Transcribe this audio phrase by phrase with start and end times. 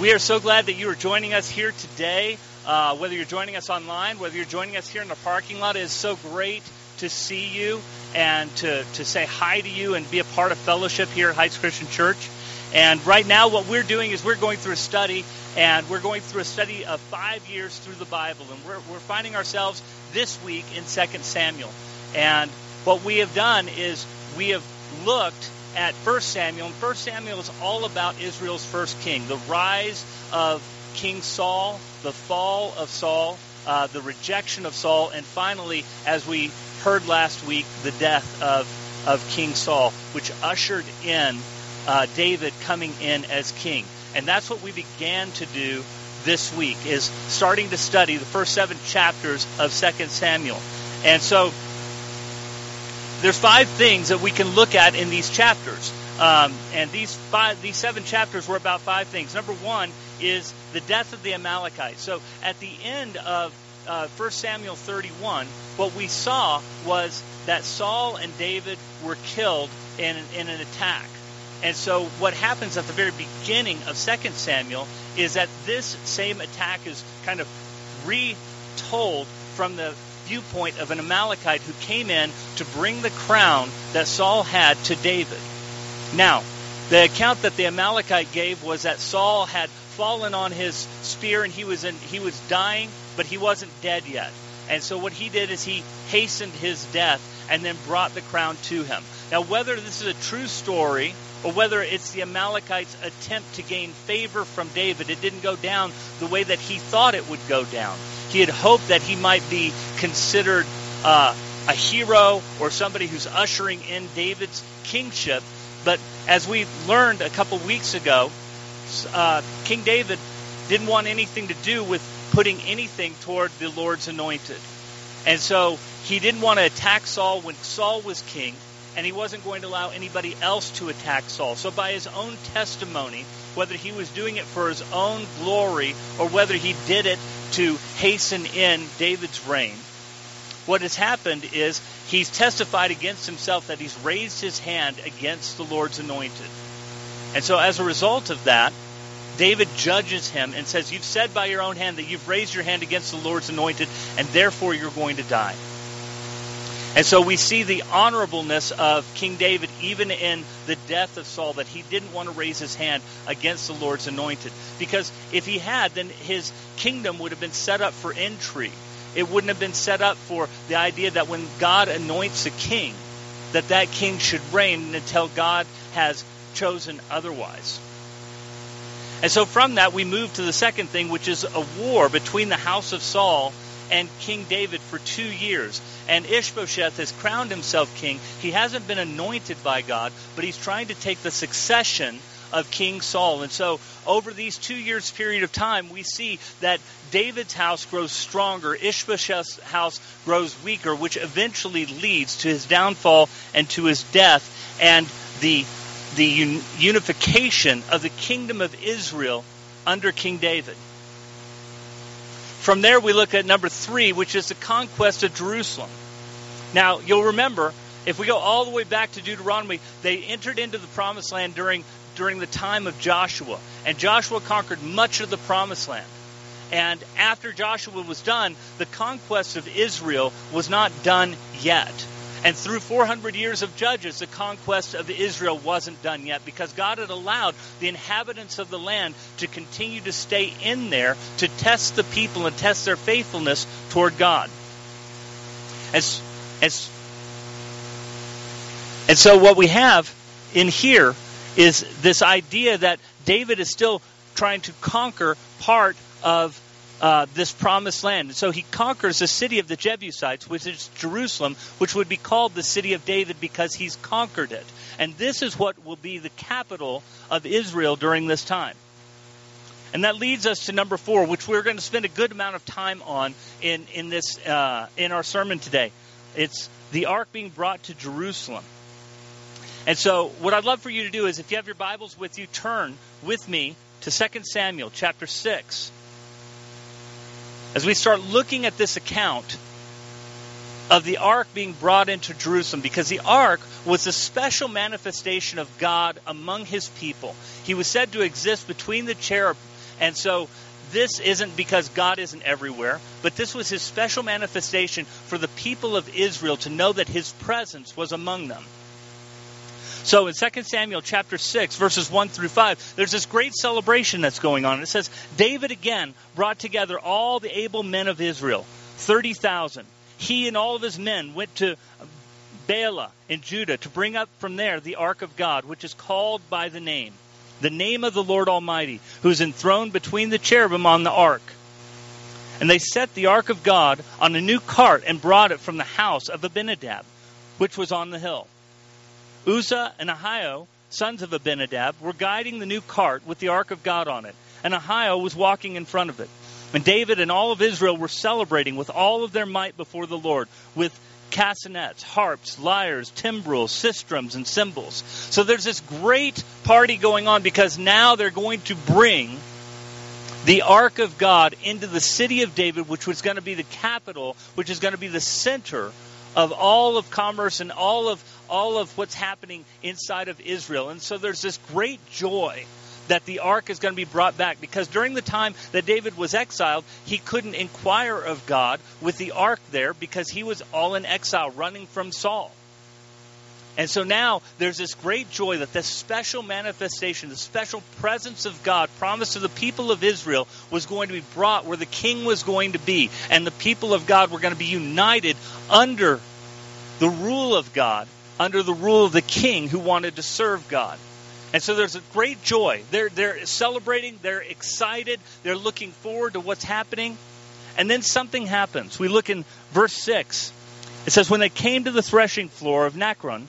[0.00, 2.38] We are so glad that you are joining us here today.
[2.66, 5.76] Uh, whether you're joining us online, whether you're joining us here in the parking lot,
[5.76, 6.62] it is so great
[6.98, 7.80] to see you
[8.14, 11.36] and to, to say hi to you and be a part of fellowship here at
[11.36, 12.30] Heights Christian Church.
[12.72, 15.26] And right now, what we're doing is we're going through a study,
[15.58, 18.46] and we're going through a study of five years through the Bible.
[18.50, 19.82] And we're, we're finding ourselves
[20.12, 21.70] this week in 2 Samuel.
[22.14, 22.50] And
[22.84, 24.06] what we have done is
[24.38, 24.64] we have
[25.04, 30.04] looked at 1 Samuel, and 1 Samuel is all about Israel's first king, the rise
[30.32, 30.62] of
[30.94, 36.50] King Saul, the fall of Saul, uh, the rejection of Saul, and finally, as we
[36.82, 38.66] heard last week, the death of,
[39.06, 41.38] of King Saul, which ushered in
[41.86, 43.84] uh, David coming in as king.
[44.14, 45.82] And that's what we began to do
[46.24, 50.60] this week, is starting to study the first seven chapters of 2 Samuel.
[51.04, 51.52] And so
[53.22, 55.92] there's five things that we can look at in these chapters.
[56.18, 59.34] Um, and these five, these seven chapters were about five things.
[59.34, 59.90] Number one
[60.20, 62.02] is the death of the Amalekites.
[62.02, 63.54] So at the end of
[63.86, 70.16] uh, 1 Samuel 31, what we saw was that Saul and David were killed in,
[70.36, 71.06] in an attack.
[71.62, 76.40] And so what happens at the very beginning of 2 Samuel is that this same
[76.40, 77.48] attack is kind of
[78.04, 79.94] retold from the
[80.32, 84.94] viewpoint of an Amalekite who came in to bring the crown that Saul had to
[84.96, 85.38] David.
[86.16, 86.42] Now,
[86.88, 91.52] the account that the Amalekite gave was that Saul had fallen on his spear and
[91.52, 94.32] he was in, he was dying, but he wasn't dead yet.
[94.72, 97.20] And so what he did is he hastened his death
[97.50, 99.02] and then brought the crown to him.
[99.30, 103.90] Now, whether this is a true story or whether it's the Amalekites' attempt to gain
[103.90, 107.66] favor from David, it didn't go down the way that he thought it would go
[107.66, 107.94] down.
[108.30, 110.64] He had hoped that he might be considered
[111.04, 111.34] uh,
[111.68, 115.42] a hero or somebody who's ushering in David's kingship.
[115.84, 118.30] But as we learned a couple weeks ago,
[119.12, 120.18] uh, King David
[120.68, 122.00] didn't want anything to do with
[122.32, 124.58] putting anything toward the Lord's anointed.
[125.26, 128.54] And so he didn't want to attack Saul when Saul was king,
[128.96, 131.56] and he wasn't going to allow anybody else to attack Saul.
[131.56, 136.28] So by his own testimony, whether he was doing it for his own glory or
[136.28, 137.18] whether he did it
[137.52, 139.76] to hasten in David's reign,
[140.64, 145.64] what has happened is he's testified against himself that he's raised his hand against the
[145.64, 146.46] Lord's anointed.
[147.34, 148.72] And so as a result of that,
[149.36, 152.64] David judges him and says, You've said by your own hand that you've raised your
[152.64, 153.88] hand against the Lord's anointed,
[154.18, 155.54] and therefore you're going to die.
[156.94, 161.54] And so we see the honorableness of King David even in the death of Saul,
[161.54, 164.52] that he didn't want to raise his hand against the Lord's anointed.
[164.78, 168.72] Because if he had, then his kingdom would have been set up for intrigue.
[169.14, 172.92] It wouldn't have been set up for the idea that when God anoints a king,
[173.52, 176.22] that that king should reign until God has
[176.54, 177.80] chosen otherwise.
[179.22, 182.48] And so from that, we move to the second thing, which is a war between
[182.48, 183.52] the house of Saul
[183.90, 185.80] and King David for two years.
[186.08, 188.18] And Ishbosheth has crowned himself king.
[188.40, 192.18] He hasn't been anointed by God, but he's trying to take the succession
[192.52, 193.42] of King Saul.
[193.42, 198.12] And so, over these two years period of time, we see that David's house grows
[198.12, 204.78] stronger, Ishbosheth's house grows weaker, which eventually leads to his downfall and to his death.
[204.80, 205.06] And
[205.40, 205.64] the
[206.16, 209.44] the unification of the kingdom of Israel
[209.86, 210.76] under King David.
[212.60, 215.90] From there, we look at number three, which is the conquest of Jerusalem.
[216.74, 217.72] Now, you'll remember,
[218.06, 221.54] if we go all the way back to Deuteronomy, they entered into the promised land
[221.54, 221.84] during,
[222.14, 223.58] during the time of Joshua.
[223.84, 226.06] And Joshua conquered much of the promised land.
[226.70, 232.06] And after Joshua was done, the conquest of Israel was not done yet.
[232.44, 236.98] And through 400 years of judges, the conquest of Israel wasn't done yet because God
[236.98, 241.94] had allowed the inhabitants of the land to continue to stay in there to test
[241.94, 244.50] the people and test their faithfulness toward God.
[245.94, 246.20] As,
[246.60, 246.90] as,
[249.08, 250.12] and so what we have
[250.52, 251.14] in here
[251.56, 254.02] is this idea that David is still
[254.34, 256.58] trying to conquer part of
[257.02, 258.28] uh, this promised land.
[258.28, 262.16] And so he conquers the city of the Jebusites, which is Jerusalem, which would be
[262.16, 264.64] called the city of David because he's conquered it.
[265.00, 268.76] And this is what will be the capital of Israel during this time.
[269.92, 272.54] And that leads us to number four, which we're going to spend a good amount
[272.54, 275.90] of time on in, in, this, uh, in our sermon today.
[276.36, 278.64] It's the ark being brought to Jerusalem.
[279.86, 282.16] And so, what I'd love for you to do is, if you have your Bibles
[282.16, 285.90] with you, turn with me to 2 Samuel chapter 6.
[287.74, 289.56] As we start looking at this account
[290.90, 295.78] of the ark being brought into Jerusalem, because the ark was a special manifestation of
[295.78, 297.34] God among his people.
[297.64, 299.56] He was said to exist between the cherub
[300.00, 300.48] And so
[300.90, 305.96] this isn't because God isn't everywhere, but this was his special manifestation for the people
[305.96, 308.64] of Israel to know that his presence was among them.
[310.04, 314.40] So in 2 Samuel chapter 6, verses 1 through 5, there's this great celebration that's
[314.40, 314.80] going on.
[314.80, 318.66] It says, David again brought together all the able men of Israel,
[318.96, 319.86] 30,000.
[320.18, 321.76] He and all of his men went to
[322.66, 326.42] Baalah in Judah to bring up from there the ark of God, which is called
[326.50, 327.12] by the name,
[327.60, 331.42] the name of the Lord Almighty, who is enthroned between the cherubim on the ark.
[332.60, 335.76] And they set the ark of God on a new cart and brought it from
[335.76, 337.04] the house of Abinadab,
[337.58, 338.46] which was on the hill.
[339.46, 343.82] Uzzah and Ahio, sons of Abinadab, were guiding the new cart with the ark of
[343.82, 346.28] God on it, and Ahio was walking in front of it.
[346.74, 350.16] And David and all of Israel were celebrating with all of their might before the
[350.16, 350.98] Lord, with
[351.30, 355.02] castanets, harps, lyres, timbrels, sistrums, and cymbals.
[355.30, 359.38] So there's this great party going on because now they're going to bring
[360.44, 363.62] the ark of God into the city of David, which was going to be the
[363.64, 365.90] capital, which is going to be the center
[366.34, 370.90] of all of commerce and all of all of what's happening inside of Israel.
[370.90, 372.64] And so there's this great joy
[373.08, 376.16] that the ark is going to be brought back because during the time that David
[376.16, 380.94] was exiled, he couldn't inquire of God with the ark there because he was all
[380.94, 382.52] in exile running from Saul.
[383.78, 388.62] And so now there's this great joy that this special manifestation, the special presence of
[388.62, 392.26] God promised to the people of Israel was going to be brought where the king
[392.26, 393.10] was going to be.
[393.30, 395.36] And the people of God were going to be united
[395.70, 396.20] under
[396.98, 398.08] the rule of God,
[398.38, 400.98] under the rule of the king who wanted to serve God.
[401.52, 402.82] And so there's a great joy.
[402.90, 407.16] They're, they're celebrating, they're excited, they're looking forward to what's happening.
[407.76, 408.98] And then something happens.
[408.98, 410.52] We look in verse 6.
[411.06, 413.46] It says, When they came to the threshing floor of Nakon,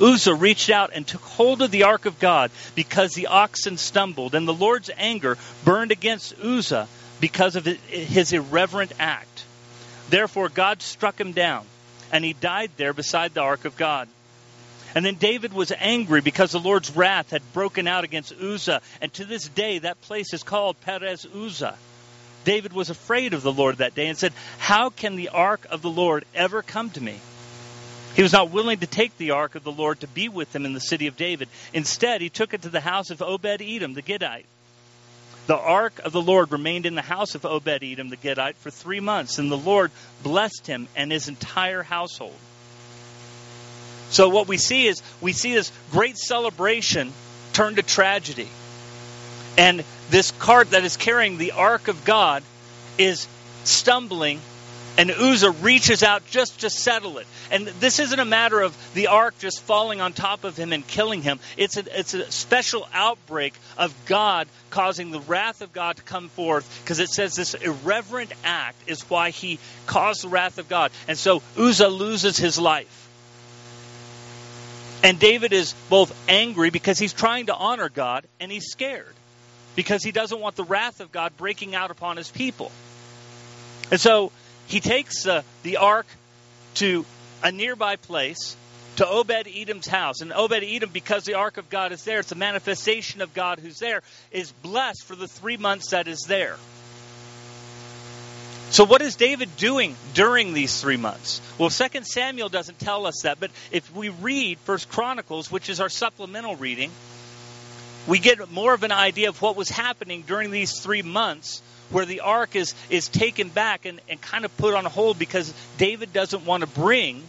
[0.00, 4.34] Uzzah reached out and took hold of the ark of God because the oxen stumbled,
[4.34, 6.88] and the Lord's anger burned against Uzzah
[7.20, 9.44] because of his irreverent act.
[10.08, 11.66] Therefore, God struck him down,
[12.12, 14.08] and he died there beside the ark of God.
[14.94, 19.12] And then David was angry because the Lord's wrath had broken out against Uzzah, and
[19.14, 21.76] to this day that place is called Perez Uzzah.
[22.44, 25.82] David was afraid of the Lord that day and said, How can the ark of
[25.82, 27.18] the Lord ever come to me?
[28.14, 30.64] He was not willing to take the ark of the Lord to be with him
[30.64, 31.48] in the city of David.
[31.72, 34.46] Instead, he took it to the house of Obed Edom the Gittite.
[35.46, 38.70] The ark of the Lord remained in the house of Obed Edom the Gittite for
[38.70, 39.90] three months, and the Lord
[40.22, 42.36] blessed him and his entire household.
[44.10, 47.12] So what we see is we see this great celebration
[47.52, 48.48] turn to tragedy.
[49.56, 52.42] And this cart that is carrying the ark of God
[52.98, 53.26] is
[53.64, 54.40] stumbling
[54.96, 57.26] and Uzzah reaches out just to settle it.
[57.50, 60.86] And this isn't a matter of the ark just falling on top of him and
[60.86, 61.38] killing him.
[61.56, 66.28] It's a, it's a special outbreak of God causing the wrath of God to come
[66.28, 70.90] forth because it says this irreverent act is why he caused the wrath of God.
[71.08, 72.96] And so Uzzah loses his life.
[75.02, 79.14] And David is both angry because he's trying to honor God and he's scared
[79.76, 82.70] because he doesn't want the wrath of God breaking out upon his people.
[83.90, 84.30] And so
[84.70, 86.06] he takes uh, the ark
[86.74, 87.04] to
[87.42, 88.56] a nearby place,
[88.96, 90.20] to Obed Edom's house.
[90.20, 93.58] And Obed Edom, because the ark of God is there, it's a manifestation of God
[93.58, 96.56] who's there, is blessed for the three months that is there.
[98.70, 101.40] So, what is David doing during these three months?
[101.58, 105.80] Well, Second Samuel doesn't tell us that, but if we read First Chronicles, which is
[105.80, 106.92] our supplemental reading,
[108.10, 112.04] we get more of an idea of what was happening during these three months where
[112.04, 116.12] the ark is, is taken back and, and kind of put on hold because David
[116.12, 117.22] doesn't want to bring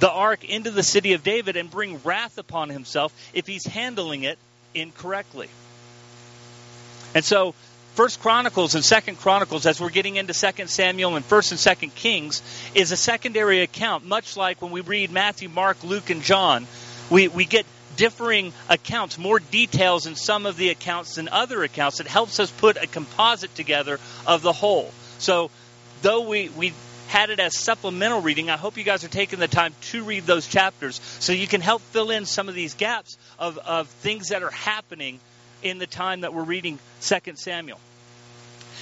[0.00, 4.24] the ark into the city of David and bring wrath upon himself if he's handling
[4.24, 4.36] it
[4.74, 5.48] incorrectly.
[7.14, 7.54] And so
[7.94, 11.94] First Chronicles and Second Chronicles, as we're getting into Second Samuel and First and Second
[11.94, 12.42] Kings,
[12.74, 16.66] is a secondary account, much like when we read Matthew, Mark, Luke, and John.
[17.10, 17.64] We, we get
[17.96, 22.00] differing accounts, more details in some of the accounts than other accounts.
[22.00, 24.92] It helps us put a composite together of the whole.
[25.18, 25.50] So,
[26.02, 26.72] though we, we
[27.08, 30.24] had it as supplemental reading, I hope you guys are taking the time to read
[30.24, 34.28] those chapters so you can help fill in some of these gaps of, of things
[34.28, 35.20] that are happening
[35.62, 37.80] in the time that we're reading 2 Samuel.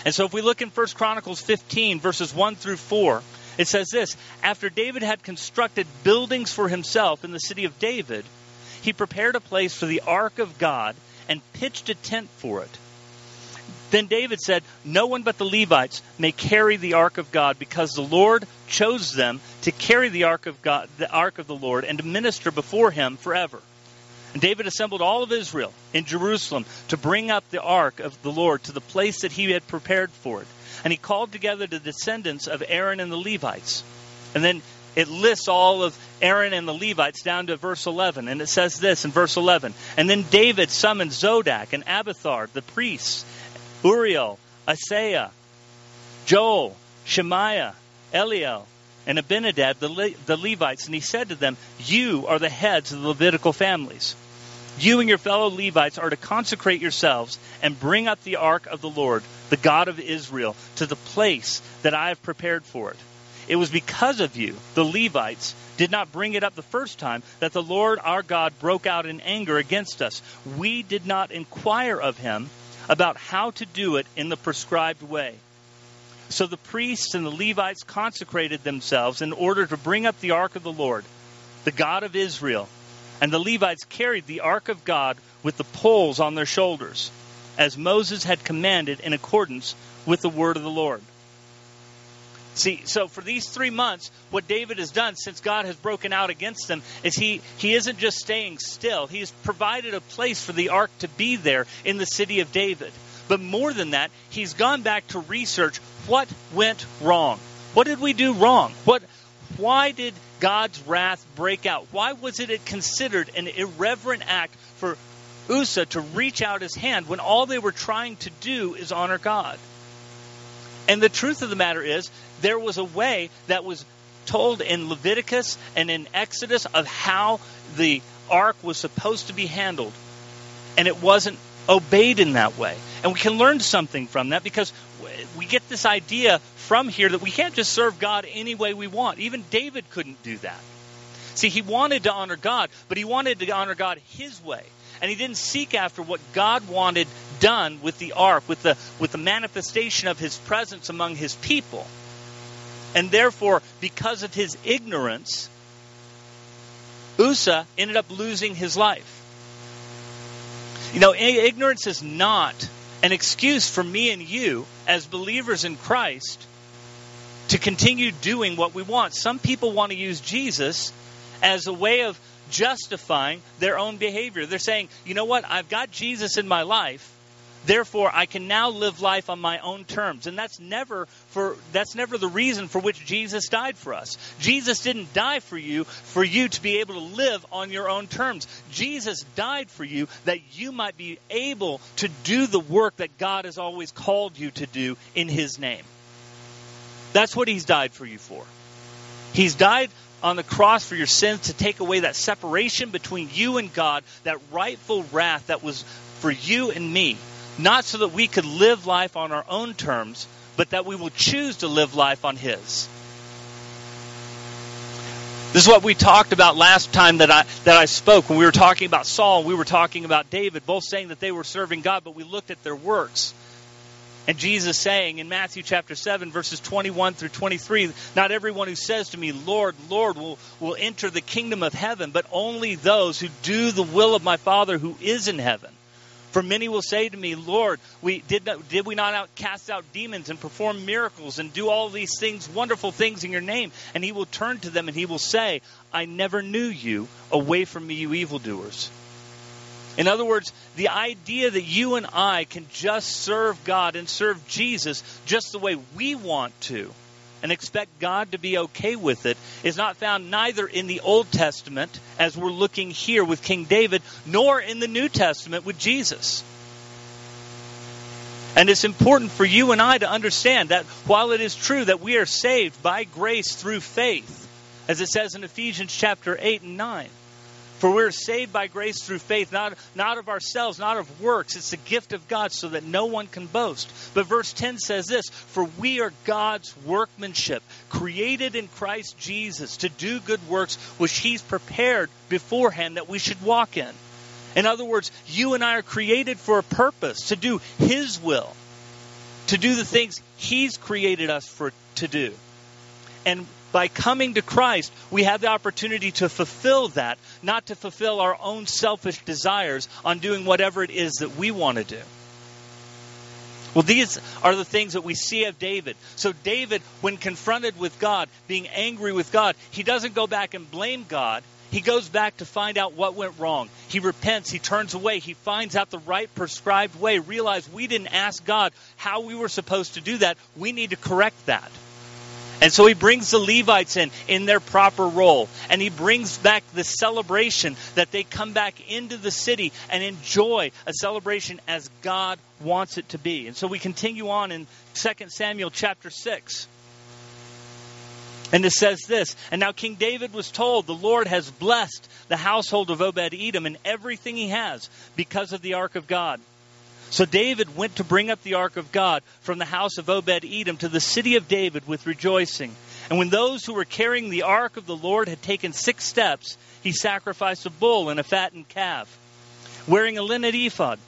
[0.05, 3.23] And so if we look in 1 Chronicles 15, verses 1 through 4,
[3.59, 8.25] it says this After David had constructed buildings for himself in the city of David,
[8.83, 10.95] he prepared a place for the ark of God
[11.29, 12.79] and pitched a tent for it.
[13.91, 17.93] Then David said, No one but the Levites may carry the ark of God, because
[17.93, 21.85] the Lord chose them to carry the ark of God, the ark of the Lord,
[21.85, 23.61] and to minister before him forever.
[24.33, 28.33] And David assembled all of Israel in Jerusalem to bring up the ark of the
[28.33, 30.49] Lord to the place that he had prepared for it.
[30.85, 33.85] And he called together the descendants of Aaron and the Levites.
[34.35, 34.63] And then
[34.95, 38.29] it lists all of Aaron and the Levites down to verse 11.
[38.29, 39.75] And it says this in verse 11.
[39.97, 43.25] And then David summoned Zadok and Abiathar, the priests,
[43.83, 45.31] Uriel, Asaiah,
[46.27, 47.75] Joel, Shemaiah,
[48.13, 48.67] Eliel,
[49.07, 50.87] and Abinadab, the, Le- the Levites.
[50.87, 54.15] And he said to them, You are the heads of the Levitical families.
[54.79, 58.81] You and your fellow Levites are to consecrate yourselves and bring up the ark of
[58.81, 62.97] the Lord, the God of Israel, to the place that I have prepared for it.
[63.49, 67.23] It was because of you, the Levites, did not bring it up the first time
[67.41, 70.23] that the Lord our God broke out in anger against us.
[70.57, 72.51] We did not inquire of him
[72.89, 75.35] about how to do it in the prescribed way.
[76.29, 80.57] So the priests and the Levites consecrated themselves in order to bring up the ark
[80.57, 81.05] of the Lord,
[81.65, 82.69] the God of Israel.
[83.21, 87.11] And the Levites carried the ark of God with the poles on their shoulders,
[87.59, 89.75] as Moses had commanded in accordance
[90.07, 91.03] with the word of the Lord.
[92.55, 96.29] See, so for these three months, what David has done since God has broken out
[96.29, 99.07] against them is he, he isn't just staying still.
[99.07, 102.93] He's provided a place for the ark to be there in the city of David.
[103.27, 107.39] But more than that, he's gone back to research what went wrong.
[107.73, 108.75] What did we do wrong?
[108.85, 109.03] What,
[109.57, 111.87] why did God's wrath break out?
[111.91, 114.99] Why was it considered an irreverent act for
[115.49, 119.19] Uzzah to reach out his hand when all they were trying to do is honor
[119.19, 119.59] God?
[120.89, 122.11] And the truth of the matter is,
[122.43, 123.85] there was a way that was
[124.27, 127.41] told in Leviticus and in Exodus of how
[127.77, 129.93] the ark was supposed to be handled.
[130.77, 132.77] And it wasn't obeyed in that way.
[133.03, 134.73] And we can learn something from that because
[135.37, 138.87] we get this idea from here that we can't just serve God any way we
[138.87, 139.19] want.
[139.19, 140.61] Even David couldn't do that.
[141.35, 144.63] See, he wanted to honor God, but he wanted to honor God his way.
[145.01, 147.09] And he didn't seek after what God wanted
[147.41, 151.87] done with the ark, with the, with the manifestation of his presence among his people.
[152.95, 155.49] And therefore, because of his ignorance,
[157.19, 159.19] Uzzah ended up losing his life.
[160.95, 162.55] You know, ignorance is not
[163.03, 166.47] an excuse for me and you as believers in Christ
[167.49, 169.15] to continue doing what we want.
[169.15, 170.93] Some people want to use Jesus
[171.43, 172.19] as a way of
[172.51, 174.47] justifying their own behavior.
[174.47, 177.12] They're saying, you know what, I've got Jesus in my life.
[177.65, 180.27] Therefore, I can now live life on my own terms.
[180.27, 184.19] And that's never for that's never the reason for which Jesus died for us.
[184.41, 188.09] Jesus didn't die for you for you to be able to live on your own
[188.09, 188.49] terms.
[188.73, 193.45] Jesus died for you that you might be able to do the work that God
[193.45, 195.85] has always called you to do in his name.
[197.13, 198.45] That's what he's died for you for.
[199.35, 199.91] He's died
[200.23, 204.03] on the cross for your sins to take away that separation between you and God,
[204.25, 205.83] that rightful wrath that was
[206.21, 207.17] for you and me
[207.59, 211.11] not so that we could live life on our own terms, but that we will
[211.11, 212.89] choose to live life on His.
[215.53, 218.47] This is what we talked about last time that I that I spoke when we
[218.47, 221.45] were talking about Saul, and we were talking about David, both saying that they were
[221.45, 223.35] serving God, but we looked at their works.
[224.27, 229.11] And Jesus saying in Matthew chapter 7, verses 21 through 23, Not everyone who says
[229.11, 233.29] to me, Lord, Lord, will, will enter the kingdom of heaven, but only those who
[233.43, 235.71] do the will of my Father who is in heaven.
[236.33, 239.69] For many will say to me, Lord, we did not, did we not out, cast
[239.69, 243.71] out demons and perform miracles and do all these things, wonderful things in your name?
[243.95, 245.61] And he will turn to them and he will say,
[245.93, 247.07] I never knew you.
[247.31, 248.91] Away from me, you evildoers.
[249.99, 254.49] In other words, the idea that you and I can just serve God and serve
[254.49, 256.91] Jesus just the way we want to
[257.43, 261.31] and expect God to be okay with it is not found neither in the Old
[261.31, 266.45] Testament, as we're looking here with King David, nor in the New Testament with Jesus.
[268.55, 272.01] And it's important for you and I to understand that while it is true that
[272.01, 274.39] we are saved by grace through faith,
[274.89, 277.09] as it says in Ephesians chapter 8 and 9,
[277.83, 281.57] for we're saved by grace through faith, not, not of ourselves, not of works.
[281.57, 283.93] It's the gift of God so that no one can boast.
[284.15, 287.61] But verse 10 says this For we are God's workmanship,
[287.91, 293.43] created in Christ Jesus to do good works which He's prepared beforehand that we should
[293.43, 293.93] walk in.
[294.55, 298.55] In other words, you and I are created for a purpose, to do His will,
[299.49, 302.33] to do the things He's created us for to do.
[303.27, 308.21] And by coming to Christ, we have the opportunity to fulfill that, not to fulfill
[308.21, 312.01] our own selfish desires on doing whatever it is that we want to do.
[313.75, 315.97] Well, these are the things that we see of David.
[316.17, 320.71] So, David, when confronted with God, being angry with God, he doesn't go back and
[320.71, 321.43] blame God.
[321.71, 323.71] he goes back to find out what went wrong.
[323.89, 328.15] He repents, he turns away, he finds out the right prescribed way, realize we didn't
[328.15, 330.37] ask God how we were supposed to do that.
[330.55, 331.71] We need to correct that.
[332.63, 335.49] And so he brings the Levites in in their proper role.
[335.69, 340.71] And he brings back the celebration that they come back into the city and enjoy
[340.87, 343.49] a celebration as God wants it to be.
[343.49, 346.69] And so we continue on in 2 Samuel chapter 6.
[348.53, 352.37] And it says this And now King David was told, The Lord has blessed the
[352.37, 356.41] household of Obed Edom and everything he has because of the ark of God.
[357.13, 360.47] So David went to bring up the ark of God from the house of Obed
[360.47, 362.75] Edom to the city of David with rejoicing.
[363.11, 366.57] And when those who were carrying the ark of the Lord had taken six steps,
[366.83, 369.15] he sacrificed a bull and a fattened calf,
[369.87, 370.99] wearing a linen ephod.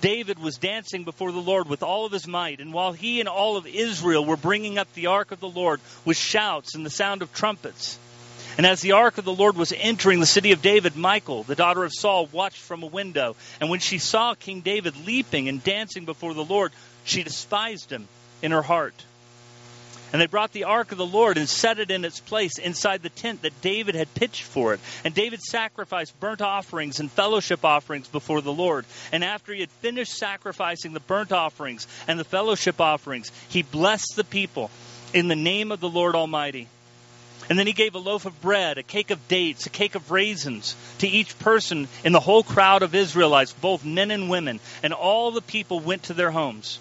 [0.00, 3.28] David was dancing before the Lord with all of his might, and while he and
[3.28, 6.90] all of Israel were bringing up the ark of the Lord with shouts and the
[6.90, 7.96] sound of trumpets.
[8.58, 11.54] And as the ark of the Lord was entering the city of David, Michal, the
[11.54, 13.36] daughter of Saul, watched from a window.
[13.60, 16.72] And when she saw King David leaping and dancing before the Lord,
[17.04, 18.08] she despised him
[18.42, 18.94] in her heart.
[20.12, 23.02] And they brought the ark of the Lord and set it in its place inside
[23.02, 24.80] the tent that David had pitched for it.
[25.04, 28.86] And David sacrificed burnt offerings and fellowship offerings before the Lord.
[29.12, 34.14] And after he had finished sacrificing the burnt offerings and the fellowship offerings, he blessed
[34.16, 34.70] the people
[35.14, 36.66] in the name of the Lord Almighty.
[37.48, 40.10] And then he gave a loaf of bread, a cake of dates, a cake of
[40.10, 44.60] raisins to each person in the whole crowd of Israelites, both men and women.
[44.82, 46.78] And all the people went to their homes.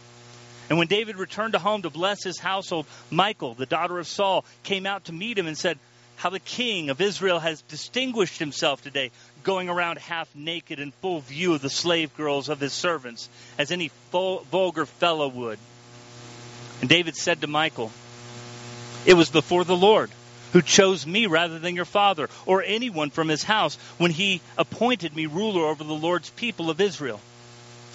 [0.70, 4.44] And when David returned to home to bless his household, Michal, the daughter of Saul,
[4.64, 5.80] came out to meet him and said,
[6.18, 9.12] How the king of Israel has distinguished himself today,
[9.44, 13.72] going around half naked in full view of the slave girls of his servants, as
[13.72, 15.60] any vulgar fellow would.
[16.82, 17.90] And David said to Michal,
[19.06, 20.12] It was before the Lord
[20.54, 25.16] who chose me rather than your father or anyone from his house when he appointed
[25.16, 27.20] me ruler over the Lord's people of Israel.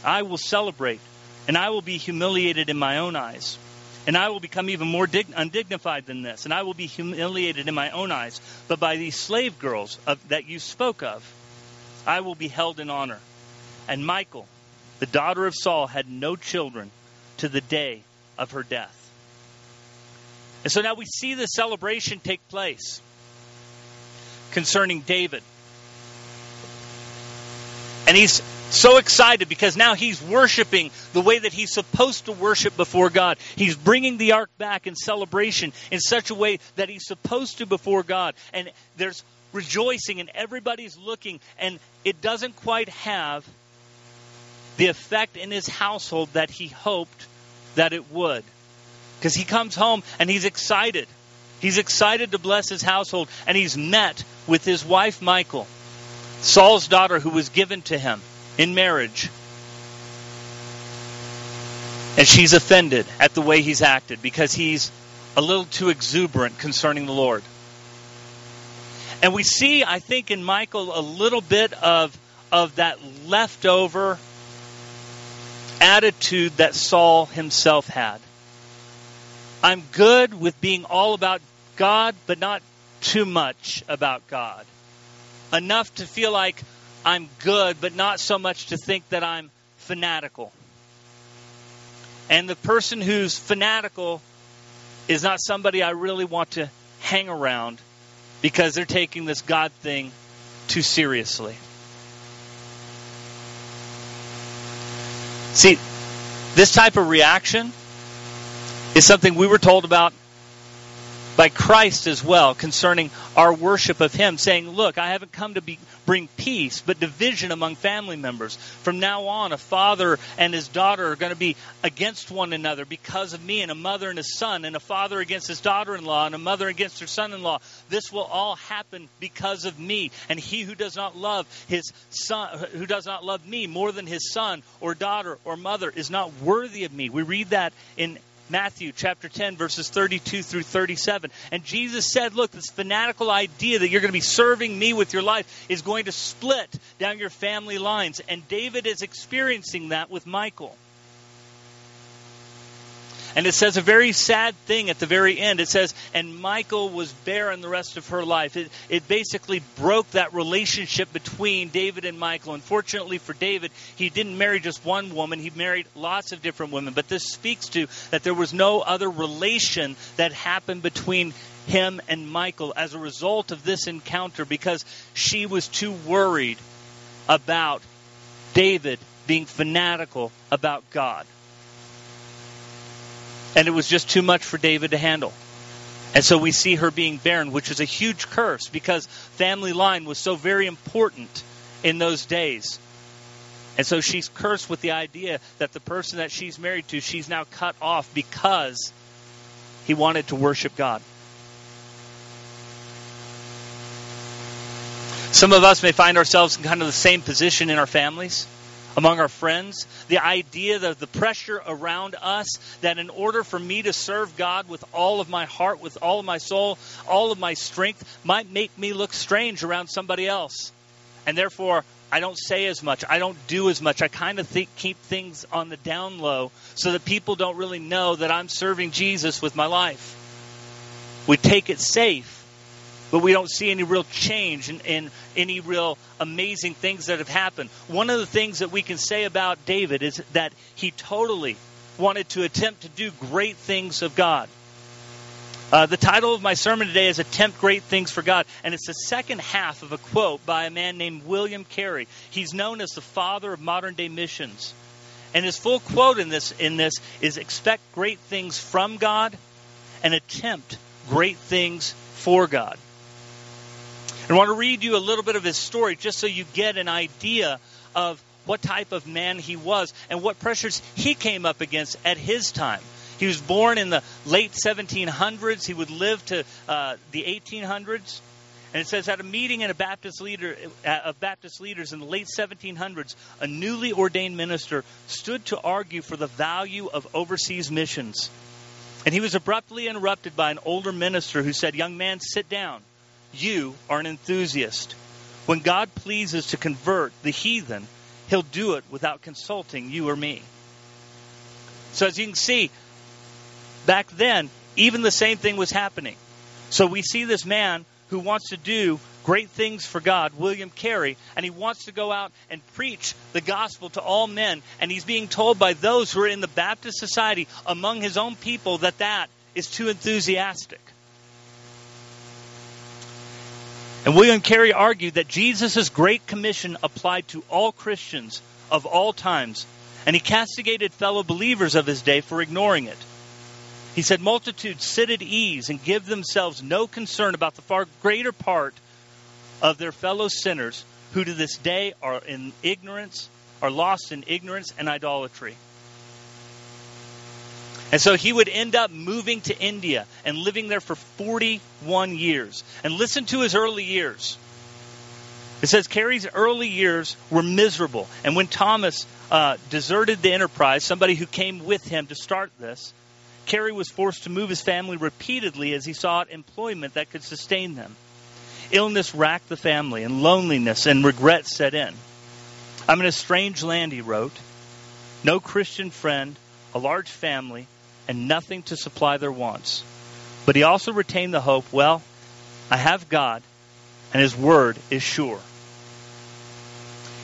[0.05, 1.01] I will celebrate
[1.49, 3.59] and I will be humiliated in my own eyes.
[4.07, 7.69] And I will become even more dig- undignified than this, and I will be humiliated
[7.69, 8.41] in my own eyes.
[8.67, 11.25] But by these slave girls of, that you spoke of,
[12.05, 13.21] I will be held in honor.
[13.87, 14.49] And Michal,
[14.99, 16.91] the daughter of Saul, had no children
[17.39, 18.03] to the day
[18.37, 19.02] of her death.
[20.63, 23.01] And so now we see the celebration take place
[24.53, 25.43] concerning David.
[28.07, 32.77] And he's so excited because now he's worshiping the way that he's supposed to worship
[32.77, 33.39] before God.
[33.55, 37.67] He's bringing the ark back in celebration in such a way that he's supposed to
[37.67, 38.35] before God.
[38.53, 39.23] And there's
[39.53, 43.47] rejoicing and everybody's looking, and it doesn't quite have
[44.79, 47.27] the effect in his household that he hoped
[47.75, 48.45] that it would.
[49.23, 51.07] Because he comes home and he's excited.
[51.61, 55.69] He's excited to bless his household, and he's met with his wife, Michal,
[56.41, 58.21] Saul's daughter, who was given to him
[58.59, 59.31] in marriage.
[62.19, 64.91] And she's offended at the way he's acted because he's
[65.37, 67.45] a little too exuberant concerning the Lord.
[69.23, 72.19] And we see, I think, in Michal a little bit of,
[72.51, 74.19] of that leftover
[75.81, 78.19] attitude that Saul himself had.
[79.63, 81.41] I'm good with being all about
[81.77, 82.63] God, but not
[83.01, 84.67] too much about God.
[85.53, 86.61] Enough to feel like
[87.05, 90.53] I'm good, but not so much to think that I'm fanatical.
[92.29, 94.21] And the person who's fanatical
[95.09, 96.71] is not somebody I really want to
[97.01, 97.79] hang around
[98.41, 100.11] because they're taking this God thing
[100.69, 101.57] too seriously.
[105.53, 105.79] See,
[106.55, 107.73] this type of reaction
[108.95, 110.13] is something we were told about
[111.35, 115.63] by Christ as well concerning our worship of Him, saying, Look, I haven't come to
[115.63, 118.57] be, bring peace, but division among family members.
[118.83, 122.85] From now on, a father and his daughter are going to be against one another
[122.85, 125.97] because of me, and a mother and a son, and a father against his daughter
[125.97, 127.61] in law, and a mother against her son in law.
[127.89, 130.11] This will all happen because of me.
[130.29, 134.07] And he who does not love his son, who does not love me more than
[134.07, 137.09] his son or daughter or mother, is not worthy of me.
[137.09, 138.19] We read that in
[138.51, 141.31] Matthew chapter 10, verses 32 through 37.
[141.51, 145.13] And Jesus said, Look, this fanatical idea that you're going to be serving me with
[145.13, 148.21] your life is going to split down your family lines.
[148.29, 150.77] And David is experiencing that with Michal.
[153.35, 155.61] And it says a very sad thing at the very end.
[155.61, 158.57] It says, and Michal was barren the rest of her life.
[158.57, 162.55] It, it basically broke that relationship between David and Michal.
[162.55, 166.93] Unfortunately for David, he didn't marry just one woman, he married lots of different women.
[166.95, 171.33] But this speaks to that there was no other relation that happened between
[171.67, 176.59] him and Michal as a result of this encounter because she was too worried
[177.29, 177.83] about
[178.53, 181.27] David being fanatical about God.
[183.55, 185.33] And it was just too much for David to handle.
[186.15, 190.05] And so we see her being barren, which is a huge curse because family line
[190.05, 191.43] was so very important
[191.83, 192.79] in those days.
[193.79, 197.29] And so she's cursed with the idea that the person that she's married to, she's
[197.29, 198.93] now cut off because
[199.87, 201.01] he wanted to worship God.
[205.33, 208.47] Some of us may find ourselves in kind of the same position in our families
[208.97, 213.83] among our friends, the idea that the pressure around us that in order for me
[213.83, 216.79] to serve God with all of my heart, with all of my soul,
[217.09, 220.73] all of my strength, might make me look strange around somebody else.
[221.27, 223.05] And therefore, I don't say as much.
[223.09, 224.03] I don't do as much.
[224.03, 228.17] I kind of keep things on the down low so that people don't really know
[228.17, 230.19] that I'm serving Jesus with my life.
[231.27, 232.42] We take it safe
[233.13, 237.69] but we don't see any real change and, any real amazing things that have happened.
[237.87, 241.57] One of the things that we can say about David is that he totally
[241.99, 244.49] wanted to attempt to do great things of God.
[245.71, 248.87] Uh, the title of my sermon today is Attempt Great Things for God, and it's
[248.87, 252.09] the second half of a quote by a man named William Carey.
[252.31, 254.73] He's known as the father of modern day missions.
[255.35, 259.37] And his full quote in this, in this is expect great things from God
[260.03, 262.79] and attempt great things for God.
[264.29, 266.77] I want to read you a little bit of his story just so you get
[266.77, 267.59] an idea
[267.95, 272.17] of what type of man he was and what pressures he came up against at
[272.17, 272.81] his time.
[273.19, 275.67] He was born in the late 1700s.
[275.67, 278.21] He would live to uh, the 1800s.
[278.75, 281.99] And it says at a meeting in a Baptist leader uh, of Baptist leaders in
[281.99, 287.71] the late 1700s, a newly ordained minister stood to argue for the value of overseas
[287.71, 288.31] missions.
[289.05, 292.83] And he was abruptly interrupted by an older minister who said, "Young man, sit down.
[293.33, 294.95] You are an enthusiast.
[295.47, 297.87] When God pleases to convert the heathen,
[298.29, 300.43] he'll do it without consulting you or me.
[301.93, 302.71] So, as you can see,
[303.87, 306.17] back then, even the same thing was happening.
[306.71, 311.17] So, we see this man who wants to do great things for God, William Carey,
[311.37, 314.63] and he wants to go out and preach the gospel to all men.
[314.81, 318.37] And he's being told by those who are in the Baptist society among his own
[318.37, 320.81] people that that is too enthusiastic.
[324.05, 329.65] And William Carey argued that Jesus' great commission applied to all Christians of all times,
[330.07, 332.99] and he castigated fellow believers of his day for ignoring it.
[333.95, 338.33] He said, Multitudes sit at ease and give themselves no concern about the far greater
[338.33, 338.75] part
[339.61, 343.29] of their fellow sinners who to this day are in ignorance,
[343.61, 345.57] are lost in ignorance and idolatry.
[347.93, 352.65] And so he would end up moving to India and living there for 41 years.
[352.83, 354.39] And listen to his early years.
[355.61, 358.09] It says Carey's early years were miserable.
[358.25, 362.95] And when Thomas uh, deserted the enterprise, somebody who came with him to start this,
[363.45, 367.75] Carey was forced to move his family repeatedly as he sought employment that could sustain
[367.75, 367.95] them.
[368.71, 371.93] Illness racked the family, and loneliness and regret set in.
[372.89, 374.33] I'm in a strange land, he wrote.
[375.23, 376.35] No Christian friend,
[376.75, 377.67] a large family,
[378.09, 379.85] and nothing to supply their wants.
[380.47, 382.03] But he also retained the hope well,
[382.71, 383.43] I have God,
[384.13, 385.41] and his word is sure.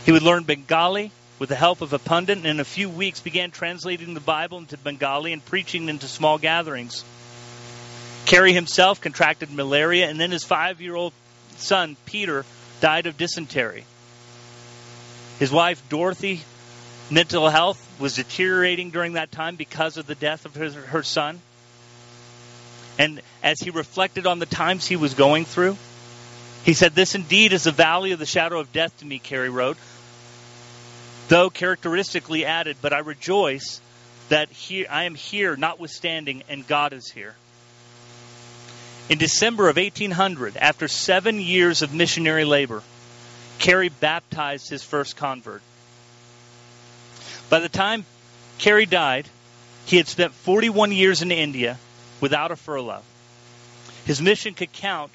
[0.05, 3.21] He would learn Bengali with the help of a pundit, and in a few weeks
[3.21, 7.05] began translating the Bible into Bengali and preaching into small gatherings.
[8.27, 11.13] Carey himself contracted malaria, and then his five year old
[11.57, 12.45] son, Peter,
[12.81, 13.85] died of dysentery.
[15.39, 16.43] His wife, Dorothy,
[17.11, 21.41] mental health was deteriorating during that time because of the death of his, her son.
[22.99, 25.77] And as he reflected on the times he was going through,
[26.65, 29.51] he said, This indeed is the valley of the shadow of death to me, Carey
[29.51, 29.77] wrote.
[31.29, 33.81] Though characteristically added, but I rejoice
[34.29, 37.35] that here, I am here notwithstanding, and God is here.
[39.09, 42.83] In December of 1800, after seven years of missionary labor,
[43.59, 45.63] Carey baptized his first convert.
[47.51, 48.05] By the time
[48.59, 49.29] Carey died,
[49.87, 51.79] he had spent 41 years in India
[52.21, 53.03] without a furlough.
[54.05, 55.13] His mission could count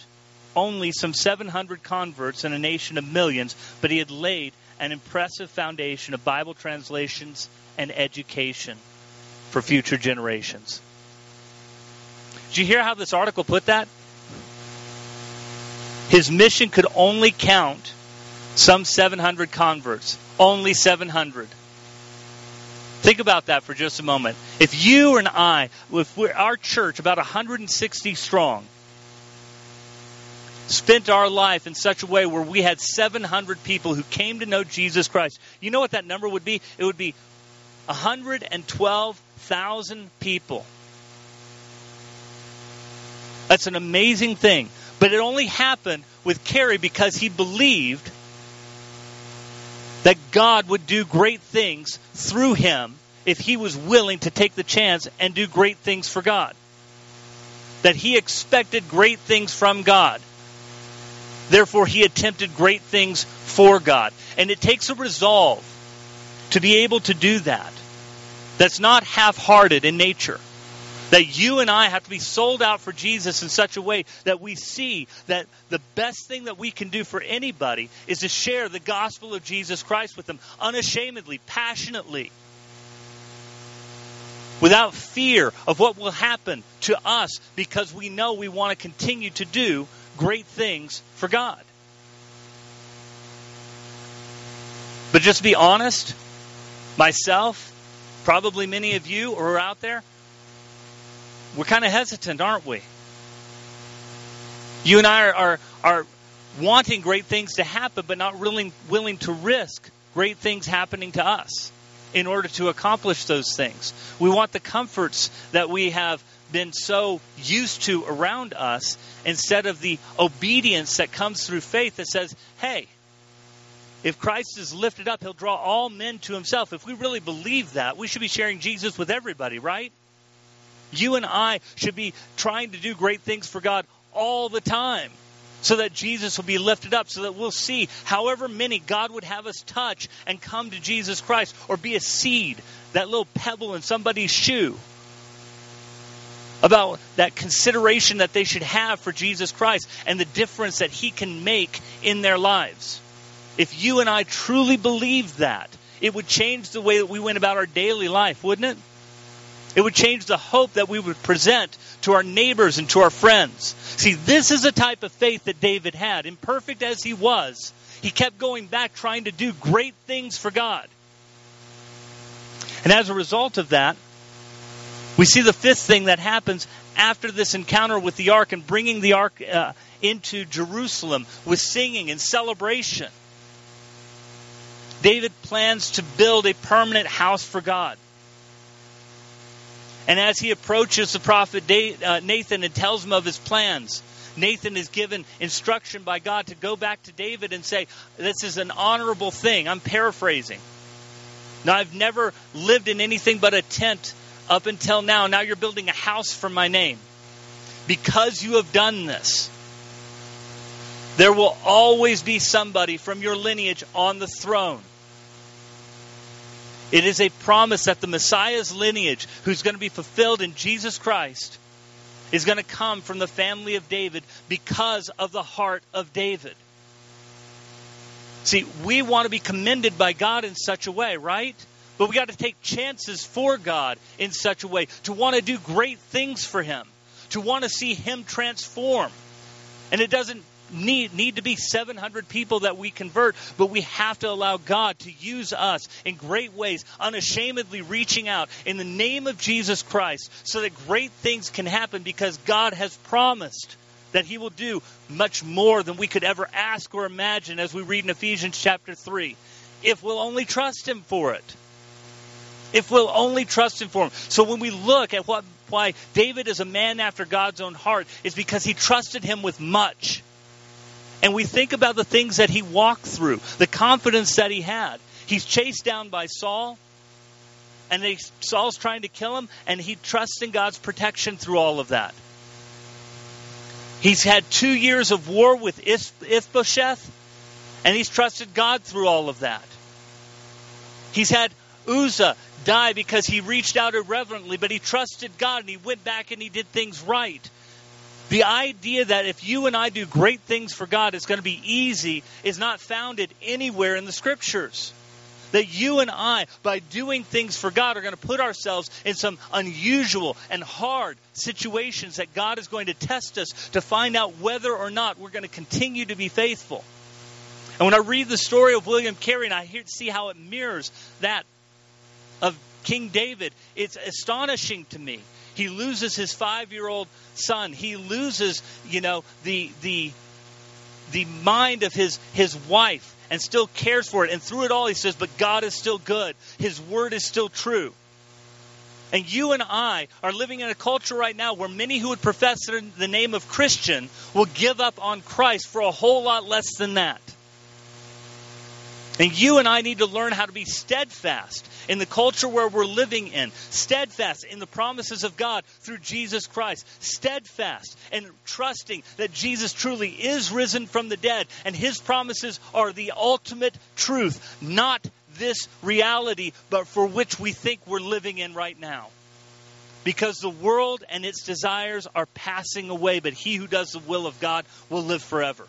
[0.56, 5.50] only some 700 converts in a nation of millions, but he had laid an impressive
[5.50, 8.78] foundation of Bible translations and education.
[9.52, 10.82] for future generations.
[12.50, 13.88] Did you hear how this article put that?
[16.10, 17.93] His mission could only count
[18.56, 20.17] some 700 converts.
[20.39, 21.48] Only 700.
[23.04, 24.38] Think about that for just a moment.
[24.62, 28.66] If you and I, if our church, about 160 strong,
[30.68, 34.46] spent our life in such a way where we had 700 people who came to
[34.46, 36.62] know Jesus Christ, you know what that number would be?
[36.78, 37.13] It would be
[37.88, 40.66] 112,000 people.
[43.50, 44.70] That's an amazing thing.
[45.00, 48.10] But it only happened with Carey because he believed
[50.04, 54.63] that God would do great things through him if he was willing to take the
[54.63, 56.54] chance and do great things for God.
[57.82, 60.22] That he expected great things from God.
[61.50, 64.13] Therefore, he attempted great things for God.
[64.38, 65.63] And it takes a resolve
[66.52, 67.72] to be able to do that.
[68.58, 70.39] That's not half hearted in nature.
[71.13, 74.06] That you and I have to be sold out for Jesus in such a way
[74.23, 78.28] that we see that the best thing that we can do for anybody is to
[78.28, 82.32] share the gospel of Jesus Christ with them unashamedly, passionately,
[84.60, 89.30] without fear of what will happen to us because we know we want to continue
[89.30, 91.62] to do great things for God.
[95.12, 96.15] But just be honest,
[96.97, 97.71] myself,
[98.23, 100.02] probably many of you who are out there,
[101.56, 102.82] we're kind of hesitant, aren't we?
[104.84, 106.06] You and I are, are, are
[106.60, 111.26] wanting great things to happen, but not willing, willing to risk great things happening to
[111.26, 111.72] us
[112.13, 113.94] in order to accomplish those things.
[114.20, 119.82] We want the comforts that we have been so used to around us instead of
[119.82, 122.88] the obedience that comes through faith that says, hey,
[124.04, 126.74] if Christ is lifted up, he'll draw all men to himself.
[126.74, 129.92] If we really believe that, we should be sharing Jesus with everybody, right?
[130.93, 135.12] You and I should be trying to do great things for God all the time
[135.63, 139.23] so that Jesus will be lifted up, so that we'll see however many God would
[139.23, 142.58] have us touch and come to Jesus Christ, or be a seed,
[142.91, 144.77] that little pebble in somebody's shoe.
[146.62, 151.12] About that consideration that they should have for Jesus Christ and the difference that He
[151.12, 153.01] can make in their lives.
[153.58, 155.69] If you and I truly believed that,
[156.01, 158.77] it would change the way that we went about our daily life, wouldn't it?
[159.75, 163.09] It would change the hope that we would present to our neighbors and to our
[163.09, 163.75] friends.
[163.97, 166.25] See, this is a type of faith that David had.
[166.25, 170.88] Imperfect as he was, he kept going back trying to do great things for God.
[172.83, 173.95] And as a result of that,
[175.17, 179.01] we see the fifth thing that happens after this encounter with the ark and bringing
[179.01, 183.09] the ark uh, into Jerusalem with singing and celebration.
[185.01, 187.97] David plans to build a permanent house for God.
[190.08, 191.63] And as he approaches the prophet
[192.04, 194.04] uh, Nathan and tells him of his plans,
[194.36, 197.88] Nathan is given instruction by God to go back to David and say,
[198.18, 199.68] This is an honorable thing.
[199.68, 200.60] I'm paraphrasing.
[201.66, 204.13] Now, I've never lived in anything but a tent
[204.50, 205.28] up until now.
[205.28, 206.98] Now you're building a house for my name.
[207.88, 209.50] Because you have done this,
[211.18, 214.82] there will always be somebody from your lineage on the throne.
[216.93, 220.99] It is a promise that the Messiah's lineage, who's going to be fulfilled in Jesus
[220.99, 221.58] Christ,
[222.32, 226.53] is going to come from the family of David because of the heart of David.
[228.43, 231.56] See, we want to be commended by God in such a way, right?
[231.97, 235.41] But we got to take chances for God in such a way to want to
[235.41, 236.86] do great things for Him,
[237.32, 239.12] to want to see Him transform.
[239.91, 244.19] And it doesn't need, need to be 700 people that we convert, but we have
[244.19, 249.27] to allow God to use us in great ways, unashamedly reaching out in the name
[249.27, 253.75] of Jesus Christ so that great things can happen because God has promised
[254.12, 257.81] that he will do much more than we could ever ask or imagine as we
[257.81, 259.36] read in Ephesians chapter 3
[259.83, 261.55] if we'll only trust him for it.
[262.71, 264.12] If we'll only trust him for him.
[264.29, 268.07] So when we look at what why David is a man after God's own heart
[268.23, 270.21] is because he trusted him with much
[271.23, 274.99] and we think about the things that he walked through, the confidence that he had.
[275.25, 276.77] He's chased down by Saul,
[277.89, 281.79] and they, Saul's trying to kill him, and he trusts in God's protection through all
[281.79, 282.13] of that.
[284.01, 287.09] He's had two years of war with Ishbosheth,
[287.86, 289.63] and he's trusted God through all of that.
[291.13, 291.53] He's had
[291.88, 296.31] Uzzah die because he reached out irreverently, but he trusted God and he went back
[296.31, 297.49] and he did things right.
[298.34, 301.43] The idea that if you and I do great things for God, it's going to
[301.43, 304.91] be easy is not founded anywhere in the scriptures.
[305.52, 309.13] that you and I, by doing things for God, are going to put ourselves in
[309.13, 314.39] some unusual and hard situations that God is going to test us to find out
[314.39, 316.84] whether or not we're going to continue to be faithful.
[317.78, 320.38] And when I read the story of William Carey and I hear, see how it
[320.38, 320.89] mirrors
[321.22, 321.46] that
[322.41, 325.19] of King David, it's astonishing to me.
[325.56, 327.74] He loses his five-year-old son.
[327.74, 330.12] He loses, you know, the the
[331.12, 334.32] the mind of his his wife and still cares for it.
[334.32, 336.36] And through it all, he says, "But God is still good.
[336.58, 337.94] His word is still true."
[339.12, 342.22] And you and I are living in a culture right now where many who would
[342.22, 346.78] profess the name of Christian will give up on Christ for a whole lot less
[346.78, 347.22] than that.
[349.19, 352.67] And you and I need to learn how to be steadfast in the culture where
[352.67, 359.04] we're living in, steadfast in the promises of God through Jesus Christ, steadfast and trusting
[359.17, 364.58] that Jesus truly is risen from the dead and his promises are the ultimate truth,
[364.62, 369.10] not this reality, but for which we think we're living in right now.
[370.04, 374.26] Because the world and its desires are passing away, but he who does the will
[374.26, 375.67] of God will live forever.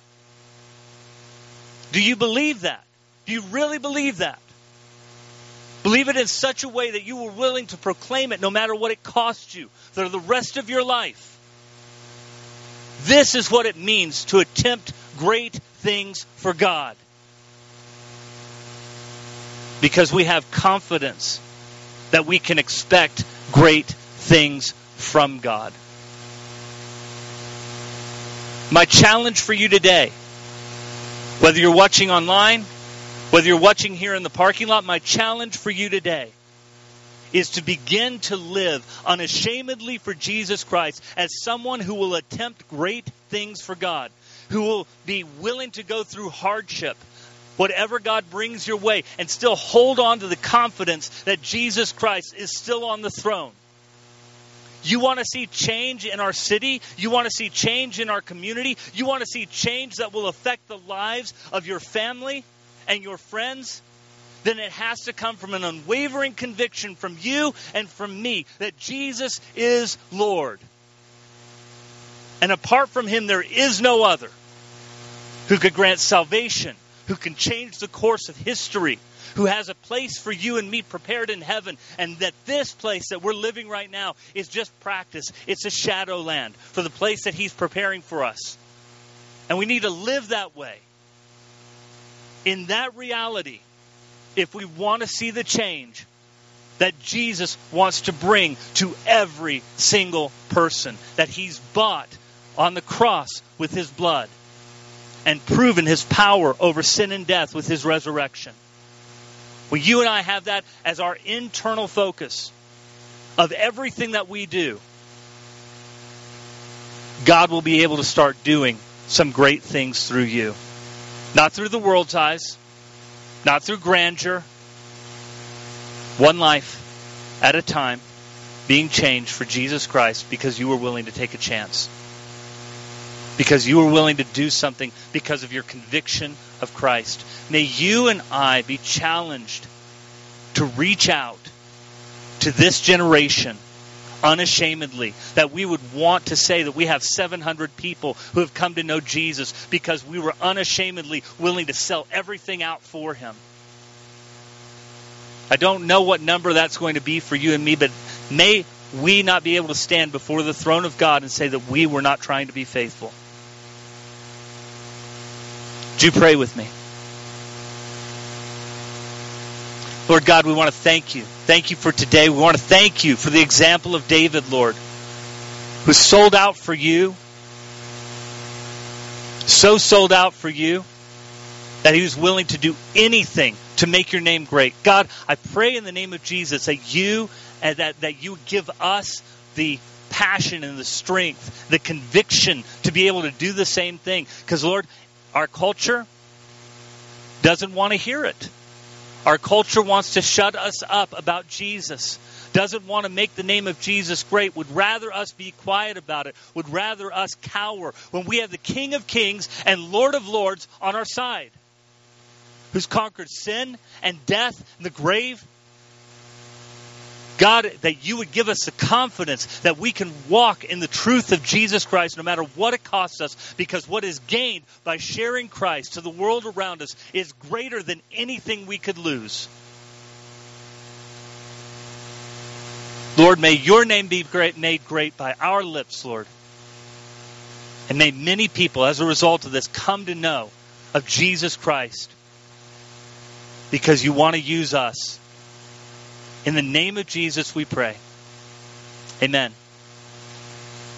[1.93, 2.85] Do you believe that?
[3.27, 4.39] Do you really believe that?
[5.83, 8.75] Believe it in such a way that you were willing to proclaim it no matter
[8.75, 11.39] what it costs you for the rest of your life.
[13.03, 16.97] This is what it means to attempt great things for God.
[19.83, 21.39] Because we have confidence
[22.13, 25.73] that we can expect great things from God.
[28.71, 30.11] My challenge for you today,
[31.41, 32.65] whether you're watching online,
[33.35, 36.31] whether you're watching here in the parking lot, my challenge for you today
[37.33, 43.05] is to begin to live unashamedly for Jesus Christ as someone who will attempt great
[43.31, 44.13] things for God,
[44.51, 46.97] who will be willing to go through hardship,
[47.57, 52.37] whatever God brings your way, and still hold on to the confidence that Jesus Christ
[52.37, 53.51] is still on the throne.
[54.85, 56.83] You want to see change in our city?
[56.97, 58.79] You want to see change in our community?
[58.93, 62.45] You want to see change that will affect the lives of your family?
[62.89, 63.83] And your friends,
[64.45, 68.79] then it has to come from an unwavering conviction from you and from me that
[68.79, 70.61] Jesus is Lord.
[72.41, 74.31] And apart from him, there is no other
[75.49, 76.77] who could grant salvation,
[77.09, 78.99] who can change the course of history,
[79.35, 83.09] who has a place for you and me prepared in heaven, and that this place
[83.09, 85.33] that we're living right now is just practice.
[85.47, 88.57] It's a shadow land for the place that he's preparing for us.
[89.49, 90.79] And we need to live that way
[92.45, 93.61] in that reality,
[94.37, 96.07] if we want to see the change
[96.79, 102.09] that Jesus wants to bring to every single person, that he's bought
[102.59, 104.29] on the cross with his blood
[105.25, 108.53] and proven his power over sin and death with his resurrection.
[109.71, 112.53] When you and I have that as our internal focus
[113.39, 114.79] of everything that we do,
[117.25, 120.55] God will be able to start doing some great things through you.
[121.35, 122.57] Not through the world's eyes,
[123.45, 124.43] not through grandeur.
[126.19, 126.81] One life
[127.43, 128.01] at a time
[128.69, 131.89] being changed for Jesus Christ because you were willing to take a chance.
[133.37, 137.25] Because you were willing to do something because of your conviction of Christ.
[137.51, 139.67] May you and I be challenged
[140.55, 141.41] to reach out
[142.41, 143.59] to this generation
[144.25, 148.75] unashamedly, that we would want to say that we have 700 people who have come
[148.75, 153.37] to know Jesus because we were unashamedly willing to sell everything out for him.
[155.51, 157.91] I don't know what number that's going to be for you and me, but
[158.31, 158.65] may
[159.01, 161.87] we not be able to stand before the throne of God and say that we
[161.87, 163.13] were not trying to be faithful.
[165.99, 166.67] Do you pray with me?
[170.07, 171.23] Lord God, we want to thank you.
[171.23, 172.29] Thank you for today.
[172.29, 174.75] We want to thank you for the example of David, Lord,
[175.87, 177.15] who sold out for you,
[179.47, 180.85] so sold out for you
[181.85, 184.75] that he was willing to do anything to make your name great.
[184.83, 187.31] God, I pray in the name of Jesus that you
[187.63, 189.23] and uh, that, that you give us
[189.55, 189.79] the
[190.11, 194.27] passion and the strength, the conviction to be able to do the same thing.
[194.45, 194.87] Because Lord,
[195.35, 196.07] our culture
[197.41, 198.49] doesn't want to hear it.
[199.27, 202.19] Our culture wants to shut us up about Jesus,
[202.53, 206.27] doesn't want to make the name of Jesus great, would rather us be quiet about
[206.27, 210.29] it, would rather us cower when we have the King of Kings and Lord of
[210.29, 211.51] Lords on our side,
[212.73, 215.43] who's conquered sin and death and the grave
[217.39, 221.33] God, that you would give us the confidence that we can walk in the truth
[221.33, 225.49] of Jesus Christ no matter what it costs us, because what is gained by sharing
[225.49, 229.49] Christ to the world around us is greater than anything we could lose.
[233.17, 236.27] Lord, may your name be great, made great by our lips, Lord.
[237.89, 240.51] And may many people, as a result of this, come to know
[240.95, 242.11] of Jesus Christ
[243.71, 245.19] because you want to use us
[246.45, 247.97] in the name of Jesus, we pray.
[249.23, 249.53] Amen.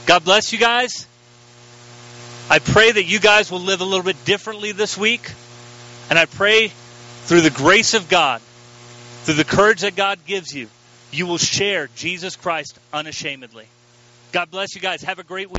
[0.06, 1.06] God bless you guys.
[2.48, 5.30] I pray that you guys will live a little bit differently this week.
[6.10, 6.72] And I pray
[7.24, 8.40] through the grace of God,
[9.24, 10.68] through the courage that God gives you,
[11.10, 13.66] you will share Jesus Christ unashamedly.
[14.32, 15.02] God bless you guys.
[15.02, 15.54] Have a great week.